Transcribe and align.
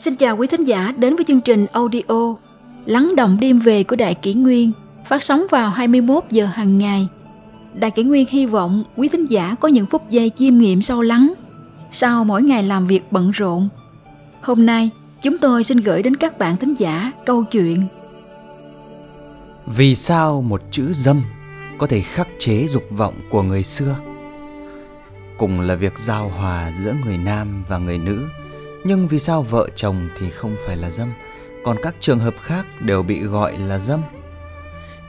Xin 0.00 0.16
chào 0.16 0.36
quý 0.36 0.46
thính 0.46 0.64
giả 0.64 0.92
đến 0.96 1.16
với 1.16 1.24
chương 1.28 1.40
trình 1.40 1.66
audio 1.66 2.34
Lắng 2.86 3.16
động 3.16 3.36
đêm 3.40 3.58
về 3.60 3.84
của 3.84 3.96
Đại 3.96 4.14
Kỷ 4.14 4.34
Nguyên 4.34 4.72
phát 5.08 5.22
sóng 5.22 5.42
vào 5.50 5.70
21 5.70 6.24
giờ 6.30 6.46
hàng 6.46 6.78
ngày. 6.78 7.08
Đại 7.74 7.90
Kỷ 7.90 8.02
Nguyên 8.02 8.26
hy 8.30 8.46
vọng 8.46 8.84
quý 8.96 9.08
thính 9.08 9.26
giả 9.26 9.54
có 9.60 9.68
những 9.68 9.86
phút 9.86 10.10
giây 10.10 10.30
chiêm 10.36 10.58
nghiệm 10.58 10.82
sâu 10.82 11.02
lắng 11.02 11.34
sau 11.92 12.24
mỗi 12.24 12.42
ngày 12.42 12.62
làm 12.62 12.86
việc 12.86 13.02
bận 13.10 13.30
rộn. 13.30 13.68
Hôm 14.40 14.66
nay, 14.66 14.90
chúng 15.22 15.38
tôi 15.38 15.64
xin 15.64 15.78
gửi 15.78 16.02
đến 16.02 16.16
các 16.16 16.38
bạn 16.38 16.56
thính 16.56 16.74
giả 16.78 17.12
câu 17.26 17.44
chuyện 17.44 17.82
Vì 19.66 19.94
sao 19.94 20.42
một 20.42 20.62
chữ 20.70 20.92
dâm 20.92 21.22
có 21.78 21.86
thể 21.86 22.00
khắc 22.00 22.28
chế 22.38 22.66
dục 22.70 22.84
vọng 22.90 23.14
của 23.30 23.42
người 23.42 23.62
xưa? 23.62 23.96
Cùng 25.38 25.60
là 25.60 25.74
việc 25.74 25.98
giao 25.98 26.28
hòa 26.28 26.72
giữa 26.78 26.94
người 27.04 27.18
nam 27.18 27.64
và 27.68 27.78
người 27.78 27.98
nữ, 27.98 28.28
nhưng 28.84 29.08
vì 29.08 29.18
sao 29.18 29.42
vợ 29.42 29.68
chồng 29.76 30.08
thì 30.18 30.30
không 30.30 30.56
phải 30.66 30.76
là 30.76 30.90
dâm, 30.90 31.12
còn 31.64 31.76
các 31.82 31.94
trường 32.00 32.18
hợp 32.18 32.34
khác 32.42 32.66
đều 32.80 33.02
bị 33.02 33.20
gọi 33.20 33.58
là 33.58 33.78
dâm? 33.78 34.02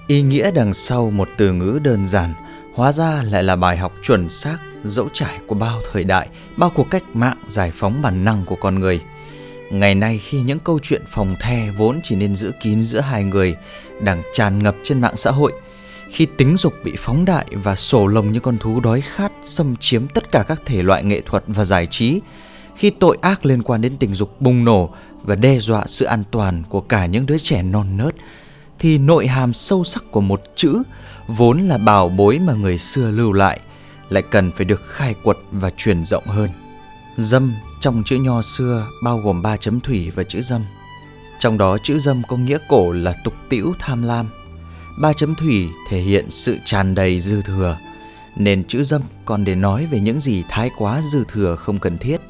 Ý 0.08 0.22
nghĩa 0.22 0.52
đằng 0.52 0.74
sau 0.74 1.10
một 1.10 1.30
từ 1.38 1.54
ngữ 1.54 1.80
đơn 1.84 2.06
giản 2.06 2.34
hóa 2.74 2.92
ra 2.92 3.24
lại 3.24 3.44
là 3.44 3.56
bài 3.56 3.78
học 3.78 3.94
chuẩn 4.04 4.30
xác 4.30 4.58
dẫu 4.84 5.10
trải 5.14 5.40
của 5.48 5.56
bao 5.56 5.80
thời 5.92 6.04
đại, 6.04 6.30
bao 6.58 6.70
cuộc 6.70 6.88
cách 6.92 7.04
mạng 7.14 7.38
giải 7.48 7.72
phóng 7.72 8.02
bản 8.02 8.26
năng 8.26 8.46
của 8.46 8.56
con 8.56 8.80
người. 8.80 9.02
Ngày 9.72 9.96
nay 9.96 10.18
khi 10.18 10.42
những 10.42 10.60
câu 10.60 10.80
chuyện 10.80 11.04
phòng 11.12 11.36
the 11.40 11.72
vốn 11.78 12.00
chỉ 12.04 12.16
nên 12.16 12.36
giữ 12.36 12.52
kín 12.62 12.82
giữa 12.82 13.00
hai 13.00 13.24
người 13.24 13.56
đang 14.00 14.22
tràn 14.34 14.64
ngập 14.64 14.76
trên 14.84 15.02
mạng 15.02 15.18
xã 15.18 15.32
hội, 15.32 15.54
khi 16.10 16.28
tính 16.38 16.58
dục 16.58 16.74
bị 16.84 16.94
phóng 16.98 17.26
đại 17.26 17.46
và 17.52 17.76
sổ 17.76 18.08
lồng 18.08 18.32
như 18.32 18.40
con 18.40 18.58
thú 18.58 18.80
đói 18.80 19.02
khát 19.02 19.32
xâm 19.44 19.76
chiếm 19.76 20.08
tất 20.08 20.32
cả 20.32 20.44
các 20.48 20.62
thể 20.66 20.84
loại 20.84 21.04
nghệ 21.04 21.22
thuật 21.22 21.44
và 21.48 21.66
giải 21.66 21.88
trí, 21.88 22.20
khi 22.76 22.90
tội 22.90 23.18
ác 23.22 23.46
liên 23.46 23.64
quan 23.64 23.82
đến 23.82 23.98
tình 23.98 24.14
dục 24.14 24.42
bùng 24.42 24.66
nổ 24.66 24.90
và 25.24 25.36
đe 25.36 25.60
dọa 25.60 25.88
sự 25.88 26.06
an 26.06 26.24
toàn 26.32 26.64
của 26.70 26.82
cả 26.82 27.06
những 27.06 27.26
đứa 27.26 27.38
trẻ 27.38 27.64
non 27.64 27.98
nớt, 27.98 28.16
thì 28.80 28.98
nội 28.98 29.28
hàm 29.28 29.54
sâu 29.54 29.84
sắc 29.84 30.04
của 30.12 30.22
một 30.22 30.42
chữ 30.56 30.84
vốn 31.28 31.62
là 31.62 31.78
bảo 31.78 32.10
bối 32.10 32.40
mà 32.40 32.54
người 32.54 32.78
xưa 32.78 33.12
lưu 33.12 33.34
lại 33.34 33.60
lại 34.10 34.24
cần 34.32 34.52
phải 34.52 34.66
được 34.66 34.82
khai 34.88 35.16
quật 35.24 35.38
và 35.52 35.70
truyền 35.70 36.04
rộng 36.04 36.26
hơn. 36.26 36.50
Dâm 37.18 37.54
trong 37.80 38.04
chữ 38.06 38.18
nho 38.18 38.42
xưa 38.42 38.88
bao 39.04 39.18
gồm 39.18 39.42
ba 39.42 39.58
chấm 39.58 39.80
thủy 39.80 40.12
và 40.16 40.24
chữ 40.24 40.42
dâm. 40.42 40.66
Trong 41.40 41.58
đó 41.58 41.78
chữ 41.84 42.00
dâm 42.00 42.22
có 42.28 42.38
nghĩa 42.38 42.58
cổ 42.70 42.92
là 42.92 43.14
tục 43.24 43.34
tĩu 43.50 43.74
tham 43.80 44.04
lam. 44.04 44.30
Ba 45.02 45.14
chấm 45.14 45.36
thủy 45.36 45.70
thể 45.90 46.00
hiện 46.00 46.26
sự 46.30 46.58
tràn 46.66 46.96
đầy 46.96 47.20
dư 47.20 47.42
thừa, 47.42 47.78
nên 48.36 48.64
chữ 48.64 48.84
dâm 48.84 49.02
còn 49.26 49.44
để 49.44 49.56
nói 49.56 49.86
về 49.92 50.00
những 50.00 50.20
gì 50.20 50.44
thái 50.50 50.70
quá 50.78 51.02
dư 51.02 51.24
thừa 51.28 51.56
không 51.56 51.80
cần 51.80 51.98
thiết. 51.98 52.22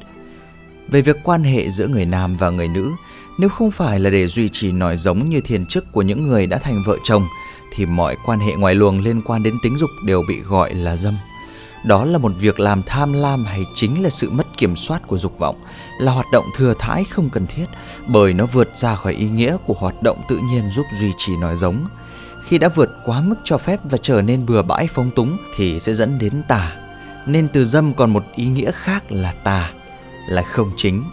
Về 0.88 1.02
việc 1.02 1.16
quan 1.24 1.44
hệ 1.44 1.70
giữa 1.70 1.88
người 1.88 2.06
nam 2.06 2.36
và 2.36 2.50
người 2.50 2.68
nữ, 2.68 2.90
nếu 3.38 3.48
không 3.48 3.70
phải 3.70 4.00
là 4.00 4.10
để 4.10 4.26
duy 4.26 4.48
trì 4.48 4.72
nòi 4.72 4.96
giống 4.96 5.30
như 5.30 5.40
thiền 5.40 5.66
chức 5.66 5.92
của 5.92 6.02
những 6.02 6.26
người 6.26 6.46
đã 6.46 6.58
thành 6.58 6.82
vợ 6.86 6.96
chồng, 7.04 7.26
thì 7.74 7.86
mọi 7.86 8.16
quan 8.24 8.40
hệ 8.40 8.54
ngoài 8.54 8.74
luồng 8.74 9.00
liên 9.00 9.22
quan 9.22 9.42
đến 9.42 9.54
tính 9.62 9.78
dục 9.78 9.90
đều 10.04 10.22
bị 10.28 10.40
gọi 10.40 10.74
là 10.74 10.96
dâm. 10.96 11.14
Đó 11.84 12.04
là 12.04 12.18
một 12.18 12.32
việc 12.38 12.60
làm 12.60 12.82
tham 12.82 13.12
lam 13.12 13.44
hay 13.44 13.64
chính 13.74 14.02
là 14.02 14.10
sự 14.10 14.30
mất 14.30 14.46
kiểm 14.56 14.76
soát 14.76 15.06
của 15.06 15.18
dục 15.18 15.38
vọng, 15.38 15.56
là 15.98 16.12
hoạt 16.12 16.26
động 16.32 16.44
thừa 16.56 16.74
thãi 16.78 17.04
không 17.10 17.30
cần 17.30 17.46
thiết 17.46 17.66
bởi 18.06 18.32
nó 18.32 18.46
vượt 18.46 18.76
ra 18.76 18.94
khỏi 18.94 19.12
ý 19.14 19.28
nghĩa 19.28 19.56
của 19.66 19.74
hoạt 19.78 20.02
động 20.02 20.22
tự 20.28 20.40
nhiên 20.50 20.70
giúp 20.70 20.86
duy 21.00 21.12
trì 21.18 21.36
nòi 21.36 21.56
giống. 21.56 21.86
Khi 22.44 22.58
đã 22.58 22.68
vượt 22.68 22.88
quá 23.06 23.20
mức 23.20 23.36
cho 23.44 23.58
phép 23.58 23.80
và 23.84 23.98
trở 23.98 24.22
nên 24.22 24.46
bừa 24.46 24.62
bãi 24.62 24.86
phóng 24.86 25.10
túng 25.10 25.36
thì 25.56 25.78
sẽ 25.78 25.94
dẫn 25.94 26.18
đến 26.18 26.42
tà. 26.48 26.72
Nên 27.26 27.48
từ 27.48 27.64
dâm 27.64 27.94
còn 27.94 28.12
một 28.12 28.24
ý 28.34 28.46
nghĩa 28.46 28.70
khác 28.70 29.12
là 29.12 29.32
tà, 29.32 29.70
là 30.28 30.42
không 30.42 30.70
chính. 30.76 31.04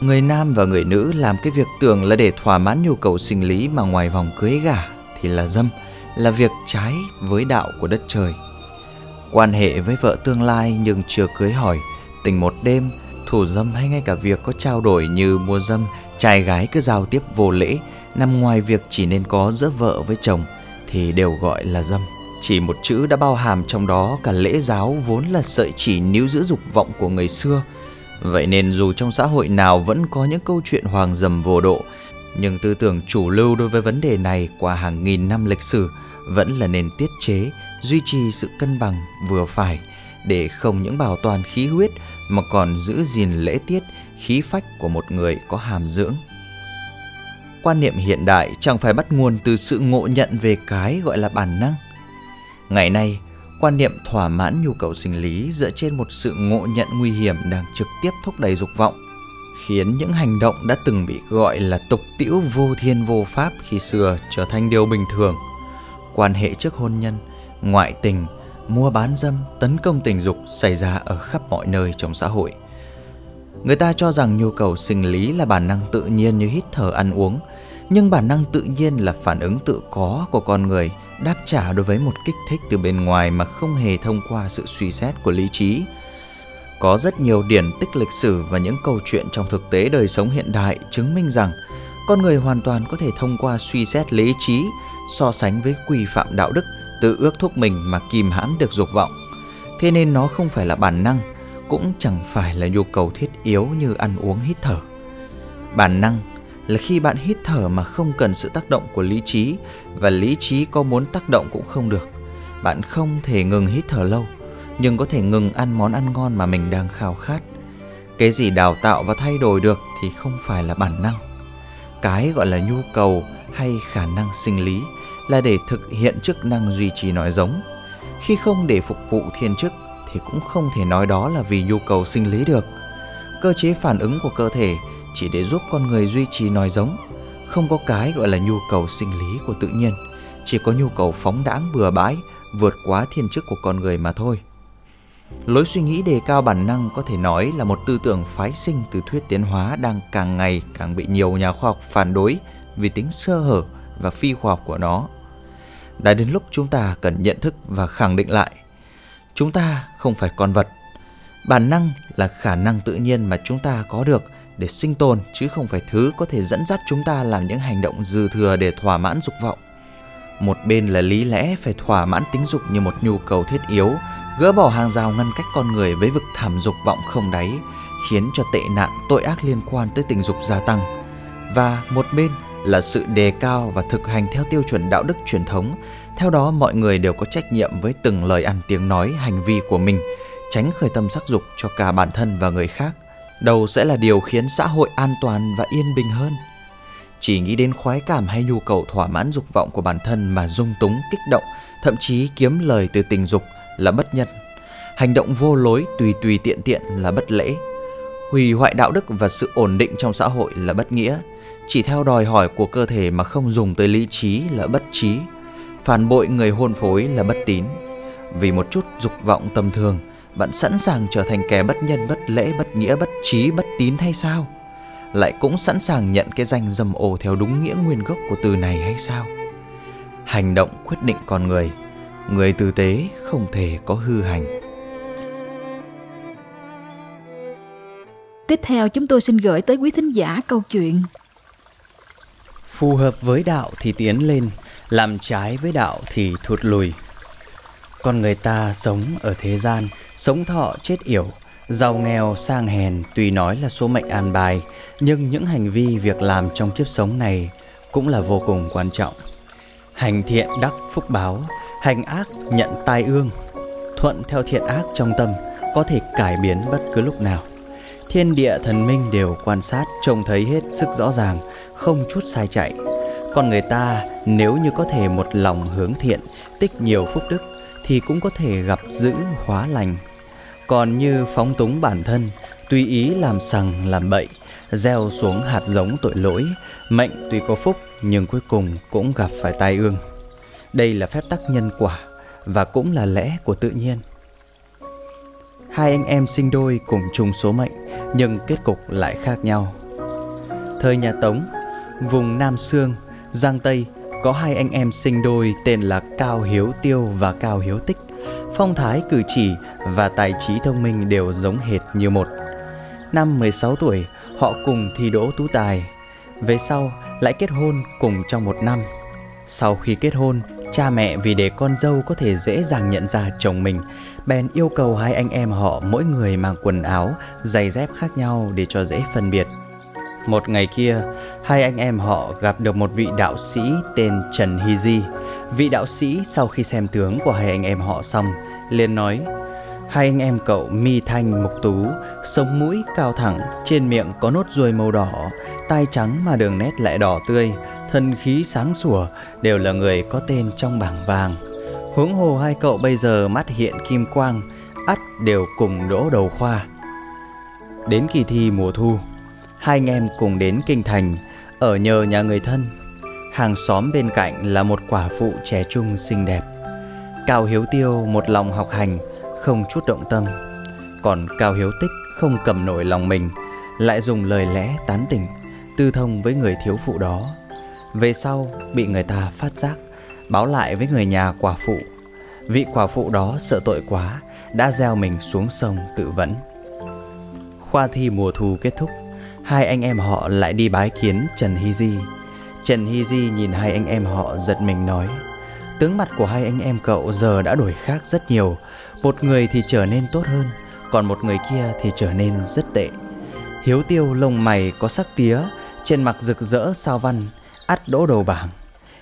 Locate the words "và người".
0.52-0.84, 192.38-192.68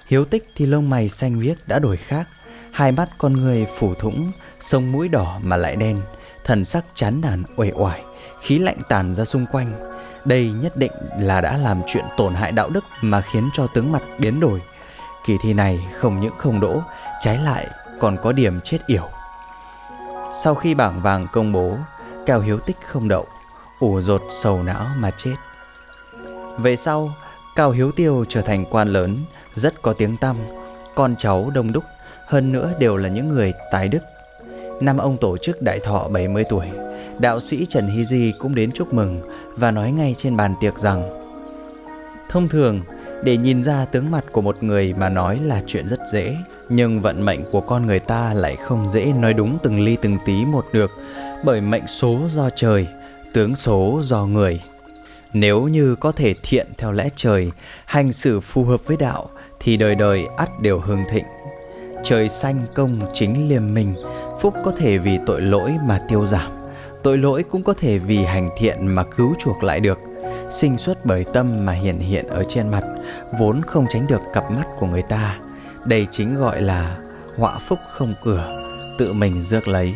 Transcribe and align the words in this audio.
Hiếu 0.07 0.25
tích 0.25 0.49
thì 0.57 0.67
lông 0.67 0.91
mày 0.91 1.09
xanh 1.09 1.41
viết 1.41 1.55
đã 1.67 1.79
đổi 1.79 1.97
khác, 1.97 2.29
Hai 2.71 2.93
mắt 2.93 3.09
con 3.19 3.33
người 3.33 3.67
phủ 3.79 3.95
thủng, 3.95 4.33
Sông 4.61 4.93
mũi 4.93 5.09
đỏ 5.09 5.41
mà 5.43 5.57
lại 5.57 5.77
đen, 5.77 6.01
Thần 6.45 6.65
sắc 6.65 6.85
chán 6.95 7.21
nản 7.21 7.43
uể 7.57 7.73
oải, 7.75 8.03
Khí 8.41 8.59
lạnh 8.59 8.79
tàn 8.89 9.15
ra 9.15 9.25
xung 9.25 9.47
quanh 9.53 9.96
đây 10.27 10.53
nhất 10.53 10.77
định 10.77 10.93
là 11.19 11.41
đã 11.41 11.57
làm 11.57 11.83
chuyện 11.87 12.05
tổn 12.17 12.35
hại 12.35 12.53
đạo 12.53 12.71
đức 12.71 12.85
mà 13.01 13.21
khiến 13.21 13.51
cho 13.53 13.67
tướng 13.67 13.93
mặt 13.93 14.03
biến 14.19 14.41
đổi. 14.41 14.63
Kỳ 15.27 15.37
thi 15.43 15.55
này 15.55 15.89
không 15.93 16.21
những 16.21 16.35
không 16.39 16.61
đỗ, 16.61 16.83
trái 17.21 17.39
lại 17.39 17.67
còn 18.01 18.17
có 18.23 18.33
điểm 18.33 18.61
chết 18.61 18.79
yểu. 18.87 19.09
Sau 20.35 20.55
khi 20.55 20.75
bảng 20.75 21.03
vàng 21.03 21.27
công 21.33 21.53
bố, 21.53 21.77
Cao 22.27 22.41
Hiếu 22.41 22.59
Tích 22.59 22.77
không 22.87 23.09
đậu, 23.09 23.27
ủ 23.81 24.01
rột 24.01 24.23
sầu 24.31 24.63
não 24.63 24.87
mà 24.99 25.11
chết. 25.17 25.35
Về 26.59 26.77
sau, 26.77 27.11
Cao 27.57 27.71
Hiếu 27.71 27.93
Tiêu 27.93 28.25
trở 28.29 28.43
thành 28.43 28.65
quan 28.71 28.89
lớn, 28.89 29.17
rất 29.55 29.83
có 29.83 29.93
tiếng 29.93 30.17
tăm, 30.17 30.37
con 30.95 31.15
cháu 31.19 31.51
đông 31.51 31.73
đúc, 31.73 31.85
hơn 32.27 32.53
nữa 32.53 32.73
đều 32.79 32.97
là 32.97 33.09
những 33.09 33.29
người 33.29 33.53
tài 33.73 33.89
đức. 33.89 34.03
Năm 34.81 34.99
ông 34.99 35.17
tổ 35.17 35.37
chức 35.37 35.63
đại 35.63 35.79
thọ 35.79 36.09
70 36.13 36.45
tuổi, 36.51 36.67
đạo 37.19 37.41
sĩ 37.41 37.67
Trần 37.67 37.87
Hy 37.89 38.05
Di 38.05 38.33
cũng 38.39 38.55
đến 38.55 38.71
chúc 38.75 38.95
mừng 38.95 39.21
và 39.57 39.71
nói 39.71 39.93
ngay 39.93 40.15
trên 40.19 40.37
bàn 40.37 40.55
tiệc 40.61 40.79
rằng 40.79 41.27
Thông 42.29 42.49
thường, 42.49 42.81
để 43.25 43.37
nhìn 43.37 43.63
ra 43.63 43.85
tướng 43.85 44.11
mặt 44.11 44.25
của 44.33 44.41
một 44.41 44.63
người 44.63 44.95
mà 44.99 45.09
nói 45.09 45.41
là 45.43 45.63
chuyện 45.67 45.89
rất 45.89 46.01
dễ 46.13 46.37
Nhưng 46.69 47.01
vận 47.01 47.25
mệnh 47.25 47.41
của 47.53 47.61
con 47.61 47.87
người 47.87 47.99
ta 47.99 48.35
lại 48.35 48.57
không 48.57 48.89
dễ 48.89 49.05
nói 49.05 49.35
đúng 49.35 49.59
từng 49.63 49.81
ly 49.81 49.97
từng 50.03 50.19
tí 50.25 50.45
một 50.45 50.67
được 50.73 50.91
Bởi 51.45 51.61
mệnh 51.61 51.87
số 51.87 52.21
do 52.33 52.51
trời, 52.51 52.87
tướng 53.33 53.57
số 53.57 54.01
do 54.05 54.27
người. 54.27 54.61
Nếu 55.33 55.69
như 55.69 55.97
có 56.01 56.13
thể 56.13 56.35
thiện 56.43 56.67
theo 56.79 56.93
lẽ 56.93 57.09
trời, 57.17 57.51
hành 57.85 58.13
xử 58.13 58.41
phù 58.41 58.65
hợp 58.65 58.81
với 58.87 58.97
đạo 58.97 59.31
Thì 59.61 59.77
đời 59.77 59.95
đời 59.95 60.25
ắt 60.37 60.61
đều 60.61 60.79
hưng 60.79 61.05
thịnh. 61.11 61.25
Trời 62.05 62.29
xanh 62.29 62.67
công 62.75 63.01
chính 63.13 63.49
liềm 63.49 63.75
mình 63.75 63.95
Phúc 64.41 64.55
có 64.65 64.73
thể 64.77 64.99
vì 64.99 65.19
tội 65.27 65.41
lỗi 65.41 65.73
mà 65.87 66.01
tiêu 66.09 66.27
giảm 66.27 66.66
tội 67.07 67.19
lỗi 67.19 67.45
cũng 67.51 67.63
có 67.63 67.75
thể 67.75 67.99
vì 67.99 68.25
hành 68.25 68.51
thiện 68.57 68.87
mà 68.87 69.05
cứu 69.17 69.35
chuộc 69.39 69.63
lại 69.63 69.81
được. 69.81 69.99
Sinh 70.51 70.79
xuất 70.79 71.05
bởi 71.05 71.25
tâm 71.25 71.67
mà 71.67 71.73
hiện 71.73 71.99
hiện 71.99 72.27
ở 72.27 72.45
trên 72.45 72.69
mặt, 72.69 72.85
vốn 73.39 73.63
không 73.67 73.87
tránh 73.91 74.07
được 74.07 74.21
cặp 74.33 74.51
mắt 74.51 74.65
của 74.79 74.87
người 74.87 75.03
ta. 75.03 75.37
Đây 75.85 76.07
chính 76.11 76.35
gọi 76.37 76.63
là 76.63 76.99
họa 77.37 77.59
phúc 77.69 77.79
không 77.93 78.15
cửa, 78.25 78.63
tự 78.99 79.13
mình 79.13 79.43
rước 79.43 79.69
lấy. 79.69 79.95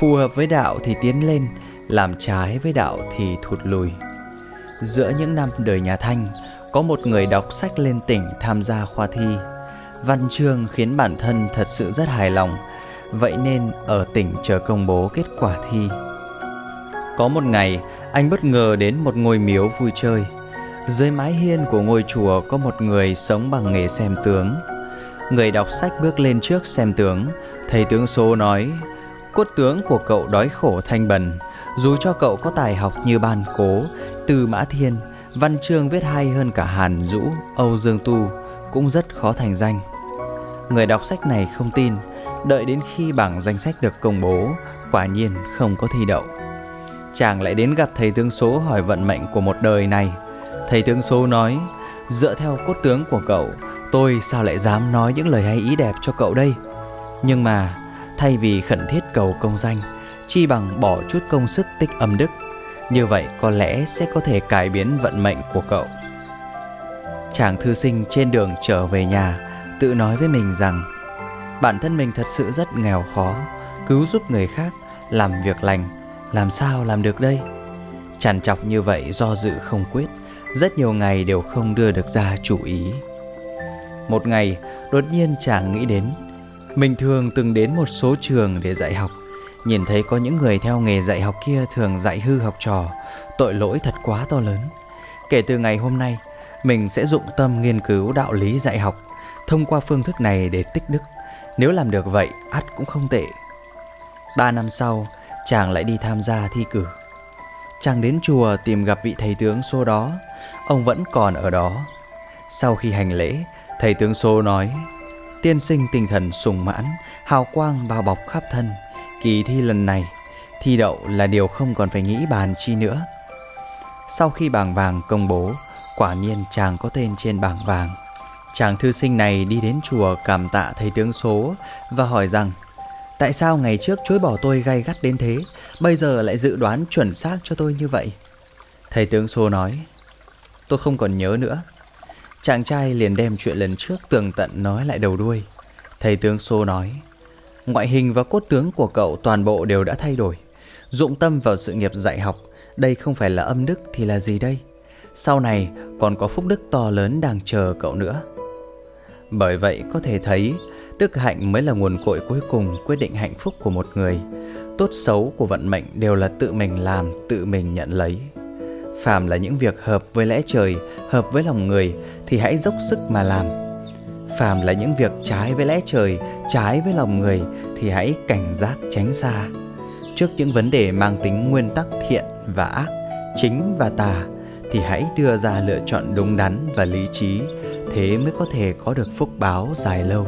Phù 0.00 0.14
hợp 0.14 0.34
với 0.34 0.46
đạo 0.46 0.78
thì 0.84 0.94
tiến 1.02 1.26
lên, 1.26 1.48
làm 1.88 2.14
trái 2.18 2.58
với 2.58 2.72
đạo 2.72 2.98
thì 3.16 3.24
thụt 3.42 3.58
lùi. 3.64 3.90
Giữa 4.82 5.12
những 5.18 5.34
năm 5.34 5.48
đời 5.58 5.80
nhà 5.80 5.96
thanh, 5.96 6.26
có 6.72 6.82
một 6.82 7.06
người 7.06 7.26
đọc 7.26 7.52
sách 7.52 7.78
lên 7.78 8.00
tỉnh 8.06 8.22
tham 8.40 8.62
gia 8.62 8.84
khoa 8.84 9.06
thi. 9.06 9.36
Văn 10.04 10.26
chương 10.30 10.66
khiến 10.72 10.96
bản 10.96 11.16
thân 11.18 11.48
thật 11.54 11.68
sự 11.68 11.92
rất 11.92 12.08
hài 12.08 12.30
lòng 12.30 12.56
vậy 13.18 13.36
nên 13.36 13.70
ở 13.86 14.06
tỉnh 14.14 14.34
chờ 14.42 14.58
công 14.58 14.86
bố 14.86 15.10
kết 15.14 15.24
quả 15.40 15.56
thi. 15.70 15.88
Có 17.16 17.28
một 17.28 17.44
ngày, 17.44 17.80
anh 18.12 18.30
bất 18.30 18.44
ngờ 18.44 18.76
đến 18.76 18.96
một 18.96 19.16
ngôi 19.16 19.38
miếu 19.38 19.70
vui 19.80 19.90
chơi. 19.94 20.24
Dưới 20.88 21.10
mái 21.10 21.32
hiên 21.32 21.64
của 21.70 21.80
ngôi 21.80 22.04
chùa 22.08 22.40
có 22.40 22.56
một 22.56 22.82
người 22.82 23.14
sống 23.14 23.50
bằng 23.50 23.72
nghề 23.72 23.88
xem 23.88 24.16
tướng. 24.24 24.54
Người 25.30 25.50
đọc 25.50 25.66
sách 25.80 25.92
bước 26.02 26.20
lên 26.20 26.40
trước 26.40 26.66
xem 26.66 26.92
tướng. 26.92 27.26
Thầy 27.68 27.84
tướng 27.84 28.06
số 28.06 28.36
nói, 28.36 28.70
cốt 29.32 29.48
tướng 29.56 29.80
của 29.88 29.98
cậu 29.98 30.26
đói 30.26 30.48
khổ 30.48 30.80
thanh 30.84 31.08
bần. 31.08 31.32
Dù 31.78 31.96
cho 31.96 32.12
cậu 32.12 32.36
có 32.36 32.50
tài 32.50 32.74
học 32.74 32.92
như 33.04 33.18
ban 33.18 33.44
cố 33.56 33.82
từ 34.26 34.46
mã 34.46 34.64
thiên, 34.64 34.96
văn 35.34 35.56
chương 35.62 35.88
viết 35.88 36.02
hay 36.02 36.30
hơn 36.30 36.50
cả 36.50 36.64
hàn 36.64 37.02
dũ, 37.02 37.22
âu 37.56 37.78
dương 37.78 37.98
tu 38.04 38.30
cũng 38.72 38.90
rất 38.90 39.16
khó 39.16 39.32
thành 39.32 39.56
danh. 39.56 39.80
Người 40.68 40.86
đọc 40.86 41.04
sách 41.04 41.26
này 41.26 41.48
không 41.58 41.70
tin 41.74 41.94
đợi 42.46 42.64
đến 42.64 42.80
khi 42.94 43.12
bảng 43.12 43.40
danh 43.40 43.58
sách 43.58 43.74
được 43.80 44.00
công 44.00 44.20
bố, 44.20 44.48
quả 44.92 45.06
nhiên 45.06 45.34
không 45.56 45.76
có 45.76 45.86
thi 45.92 45.98
đậu. 46.08 46.24
Chàng 47.12 47.42
lại 47.42 47.54
đến 47.54 47.74
gặp 47.74 47.90
thầy 47.94 48.10
tướng 48.10 48.30
số 48.30 48.58
hỏi 48.58 48.82
vận 48.82 49.06
mệnh 49.06 49.26
của 49.32 49.40
một 49.40 49.56
đời 49.62 49.86
này. 49.86 50.12
Thầy 50.68 50.82
tướng 50.82 51.02
số 51.02 51.26
nói, 51.26 51.58
dựa 52.08 52.34
theo 52.34 52.58
cốt 52.66 52.76
tướng 52.82 53.04
của 53.10 53.20
cậu, 53.26 53.50
tôi 53.92 54.18
sao 54.22 54.42
lại 54.42 54.58
dám 54.58 54.92
nói 54.92 55.12
những 55.12 55.28
lời 55.28 55.42
hay 55.42 55.56
ý 55.56 55.76
đẹp 55.76 55.92
cho 56.02 56.12
cậu 56.12 56.34
đây? 56.34 56.54
Nhưng 57.22 57.44
mà, 57.44 57.76
thay 58.18 58.36
vì 58.36 58.60
khẩn 58.60 58.86
thiết 58.90 59.00
cầu 59.12 59.36
công 59.40 59.58
danh, 59.58 59.76
chi 60.26 60.46
bằng 60.46 60.80
bỏ 60.80 60.98
chút 61.08 61.18
công 61.30 61.48
sức 61.48 61.66
tích 61.80 61.90
âm 61.98 62.16
đức, 62.16 62.30
như 62.90 63.06
vậy 63.06 63.26
có 63.40 63.50
lẽ 63.50 63.84
sẽ 63.84 64.06
có 64.14 64.20
thể 64.20 64.40
cải 64.40 64.68
biến 64.68 64.98
vận 65.02 65.22
mệnh 65.22 65.38
của 65.52 65.62
cậu. 65.68 65.84
Chàng 67.32 67.56
thư 67.60 67.74
sinh 67.74 68.04
trên 68.10 68.30
đường 68.30 68.54
trở 68.62 68.86
về 68.86 69.04
nhà, 69.04 69.38
tự 69.80 69.94
nói 69.94 70.16
với 70.16 70.28
mình 70.28 70.54
rằng 70.54 70.82
bản 71.64 71.78
thân 71.78 71.96
mình 71.96 72.12
thật 72.12 72.26
sự 72.28 72.50
rất 72.50 72.76
nghèo 72.76 73.04
khó, 73.14 73.34
cứu 73.88 74.06
giúp 74.06 74.30
người 74.30 74.46
khác, 74.46 74.72
làm 75.10 75.32
việc 75.44 75.64
lành. 75.64 75.88
Làm 76.32 76.50
sao 76.50 76.84
làm 76.84 77.02
được 77.02 77.20
đây? 77.20 77.40
Trằn 78.18 78.40
trọc 78.40 78.64
như 78.64 78.82
vậy 78.82 79.12
do 79.12 79.34
dự 79.34 79.50
không 79.60 79.84
quyết, 79.92 80.06
rất 80.54 80.78
nhiều 80.78 80.92
ngày 80.92 81.24
đều 81.24 81.40
không 81.40 81.74
đưa 81.74 81.92
được 81.92 82.08
ra 82.08 82.36
chủ 82.42 82.58
ý. 82.64 82.92
Một 84.08 84.26
ngày, 84.26 84.56
đột 84.92 85.04
nhiên 85.10 85.34
chàng 85.40 85.72
nghĩ 85.72 85.86
đến, 85.86 86.10
mình 86.74 86.94
thường 86.96 87.30
từng 87.34 87.54
đến 87.54 87.76
một 87.76 87.86
số 87.86 88.16
trường 88.20 88.60
để 88.62 88.74
dạy 88.74 88.94
học. 88.94 89.10
Nhìn 89.64 89.84
thấy 89.84 90.02
có 90.02 90.16
những 90.16 90.36
người 90.36 90.58
theo 90.58 90.80
nghề 90.80 91.00
dạy 91.00 91.20
học 91.20 91.34
kia 91.46 91.64
thường 91.74 92.00
dạy 92.00 92.20
hư 92.20 92.38
học 92.38 92.56
trò, 92.58 92.84
tội 93.38 93.54
lỗi 93.54 93.78
thật 93.78 93.94
quá 94.02 94.26
to 94.28 94.40
lớn. 94.40 94.58
Kể 95.30 95.42
từ 95.42 95.58
ngày 95.58 95.76
hôm 95.76 95.98
nay, 95.98 96.18
mình 96.64 96.88
sẽ 96.88 97.06
dụng 97.06 97.24
tâm 97.36 97.62
nghiên 97.62 97.80
cứu 97.80 98.12
đạo 98.12 98.32
lý 98.32 98.58
dạy 98.58 98.78
học, 98.78 99.00
thông 99.48 99.64
qua 99.64 99.80
phương 99.80 100.02
thức 100.02 100.20
này 100.20 100.48
để 100.48 100.62
tích 100.62 100.90
đức 100.90 101.00
nếu 101.56 101.72
làm 101.72 101.90
được 101.90 102.06
vậy, 102.06 102.28
ắt 102.50 102.64
cũng 102.76 102.86
không 102.86 103.08
tệ. 103.08 103.24
Ba 104.36 104.50
năm 104.50 104.70
sau, 104.70 105.06
chàng 105.46 105.70
lại 105.70 105.84
đi 105.84 105.98
tham 106.00 106.20
gia 106.20 106.48
thi 106.54 106.64
cử. 106.70 106.86
Chàng 107.80 108.00
đến 108.00 108.18
chùa 108.22 108.56
tìm 108.64 108.84
gặp 108.84 108.98
vị 109.02 109.14
thầy 109.18 109.34
tướng 109.34 109.62
số 109.62 109.84
đó. 109.84 110.10
Ông 110.68 110.84
vẫn 110.84 111.04
còn 111.12 111.34
ở 111.34 111.50
đó. 111.50 111.72
Sau 112.50 112.76
khi 112.76 112.92
hành 112.92 113.12
lễ, 113.12 113.36
thầy 113.80 113.94
tướng 113.94 114.14
số 114.14 114.42
nói, 114.42 114.74
tiên 115.42 115.60
sinh 115.60 115.86
tinh 115.92 116.06
thần 116.06 116.32
sùng 116.32 116.64
mãn, 116.64 116.84
hào 117.24 117.46
quang 117.52 117.88
bao 117.88 118.02
bọc 118.02 118.18
khắp 118.28 118.42
thân. 118.50 118.70
Kỳ 119.22 119.42
thi 119.42 119.62
lần 119.62 119.86
này, 119.86 120.04
thi 120.62 120.76
đậu 120.76 121.00
là 121.08 121.26
điều 121.26 121.48
không 121.48 121.74
còn 121.74 121.90
phải 121.90 122.02
nghĩ 122.02 122.26
bàn 122.30 122.54
chi 122.58 122.74
nữa. 122.74 123.00
Sau 124.08 124.30
khi 124.30 124.48
bảng 124.48 124.74
vàng 124.74 125.00
công 125.08 125.28
bố, 125.28 125.50
quả 125.96 126.14
nhiên 126.14 126.44
chàng 126.50 126.76
có 126.78 126.88
tên 126.88 127.14
trên 127.18 127.40
bảng 127.40 127.56
vàng 127.66 127.94
chàng 128.54 128.76
thư 128.76 128.92
sinh 128.92 129.16
này 129.16 129.44
đi 129.44 129.60
đến 129.60 129.80
chùa 129.84 130.16
cảm 130.24 130.48
tạ 130.52 130.72
thầy 130.76 130.90
tướng 130.94 131.12
số 131.12 131.54
và 131.90 132.04
hỏi 132.04 132.28
rằng, 132.28 132.52
tại 133.18 133.32
sao 133.32 133.56
ngày 133.56 133.78
trước 133.78 133.98
chối 134.04 134.18
bỏ 134.18 134.36
tôi 134.42 134.60
gay 134.60 134.82
gắt 134.82 134.96
đến 135.02 135.16
thế, 135.16 135.38
bây 135.80 135.96
giờ 135.96 136.22
lại 136.22 136.36
dự 136.36 136.56
đoán 136.56 136.84
chuẩn 136.90 137.14
xác 137.14 137.38
cho 137.42 137.56
tôi 137.56 137.76
như 137.78 137.88
vậy? 137.88 138.12
Thầy 138.90 139.06
tướng 139.06 139.28
số 139.28 139.48
nói, 139.48 139.78
tôi 140.68 140.78
không 140.78 140.96
còn 140.96 141.18
nhớ 141.18 141.36
nữa. 141.40 141.62
Chàng 142.42 142.64
trai 142.64 142.94
liền 142.94 143.16
đem 143.16 143.36
chuyện 143.36 143.56
lần 143.56 143.76
trước 143.76 143.96
tường 144.08 144.32
tận 144.32 144.62
nói 144.62 144.84
lại 144.84 144.98
đầu 144.98 145.16
đuôi. 145.16 145.42
Thầy 146.00 146.16
tướng 146.16 146.38
số 146.38 146.64
nói, 146.64 146.92
ngoại 147.66 147.88
hình 147.88 148.12
và 148.12 148.22
cốt 148.22 148.44
tướng 148.48 148.72
của 148.72 148.86
cậu 148.86 149.18
toàn 149.22 149.44
bộ 149.44 149.64
đều 149.64 149.84
đã 149.84 149.94
thay 149.94 150.16
đổi. 150.16 150.36
Dụng 150.90 151.16
tâm 151.16 151.40
vào 151.40 151.56
sự 151.56 151.72
nghiệp 151.72 151.90
dạy 151.94 152.20
học, 152.20 152.36
đây 152.76 152.94
không 152.94 153.14
phải 153.14 153.30
là 153.30 153.42
âm 153.42 153.66
đức 153.66 153.80
thì 153.94 154.04
là 154.04 154.20
gì 154.20 154.38
đây? 154.38 154.58
Sau 155.14 155.40
này 155.40 155.70
còn 156.00 156.16
có 156.16 156.28
phúc 156.28 156.46
đức 156.46 156.60
to 156.70 156.90
lớn 156.90 157.20
đang 157.20 157.40
chờ 157.44 157.74
cậu 157.78 157.94
nữa 157.94 158.22
bởi 159.38 159.56
vậy 159.56 159.82
có 159.92 160.00
thể 160.00 160.18
thấy, 160.18 160.54
đức 160.98 161.16
hạnh 161.16 161.52
mới 161.52 161.62
là 161.62 161.72
nguồn 161.72 161.96
cội 162.04 162.20
cuối 162.28 162.40
cùng 162.50 162.76
quyết 162.86 162.96
định 162.96 163.14
hạnh 163.14 163.34
phúc 163.34 163.54
của 163.62 163.70
một 163.70 163.86
người. 163.94 164.18
Tốt 164.78 164.88
xấu 164.92 165.32
của 165.36 165.46
vận 165.46 165.70
mệnh 165.70 165.84
đều 165.94 166.14
là 166.14 166.28
tự 166.28 166.52
mình 166.52 166.84
làm, 166.84 167.12
tự 167.28 167.44
mình 167.44 167.74
nhận 167.74 167.90
lấy. 167.90 168.18
Phàm 169.02 169.26
là 169.26 169.36
những 169.36 169.58
việc 169.58 169.74
hợp 169.80 170.04
với 170.12 170.26
lẽ 170.26 170.42
trời, 170.46 170.76
hợp 171.08 171.26
với 171.32 171.42
lòng 171.42 171.66
người 171.66 171.94
thì 172.26 172.38
hãy 172.38 172.56
dốc 172.56 172.74
sức 172.90 172.98
mà 173.10 173.22
làm. 173.22 173.46
Phàm 174.38 174.62
là 174.62 174.72
những 174.72 174.92
việc 174.98 175.12
trái 175.22 175.54
với 175.54 175.66
lẽ 175.66 175.80
trời, 175.84 176.18
trái 176.48 176.80
với 176.84 176.94
lòng 176.94 177.20
người 177.20 177.40
thì 177.76 177.90
hãy 177.90 178.14
cảnh 178.28 178.54
giác 178.54 178.76
tránh 178.90 179.12
xa. 179.12 179.48
Trước 180.16 180.30
những 180.36 180.52
vấn 180.52 180.70
đề 180.70 180.92
mang 180.92 181.16
tính 181.22 181.50
nguyên 181.50 181.70
tắc 181.74 181.86
thiện 182.08 182.24
và 182.54 182.64
ác, 182.64 182.86
chính 183.36 183.76
và 183.78 183.88
tà 183.88 184.24
thì 184.72 184.80
hãy 184.80 185.04
đưa 185.18 185.36
ra 185.36 185.62
lựa 185.66 185.78
chọn 185.86 186.04
đúng 186.16 186.36
đắn 186.36 186.58
và 186.74 186.84
lý 186.84 187.06
trí 187.12 187.40
thế 187.94 188.18
mới 188.18 188.32
có 188.38 188.46
thể 188.50 188.74
có 188.84 188.94
được 188.94 189.08
phúc 189.16 189.28
báo 189.38 189.72
dài 189.76 190.04
lâu. 190.04 190.26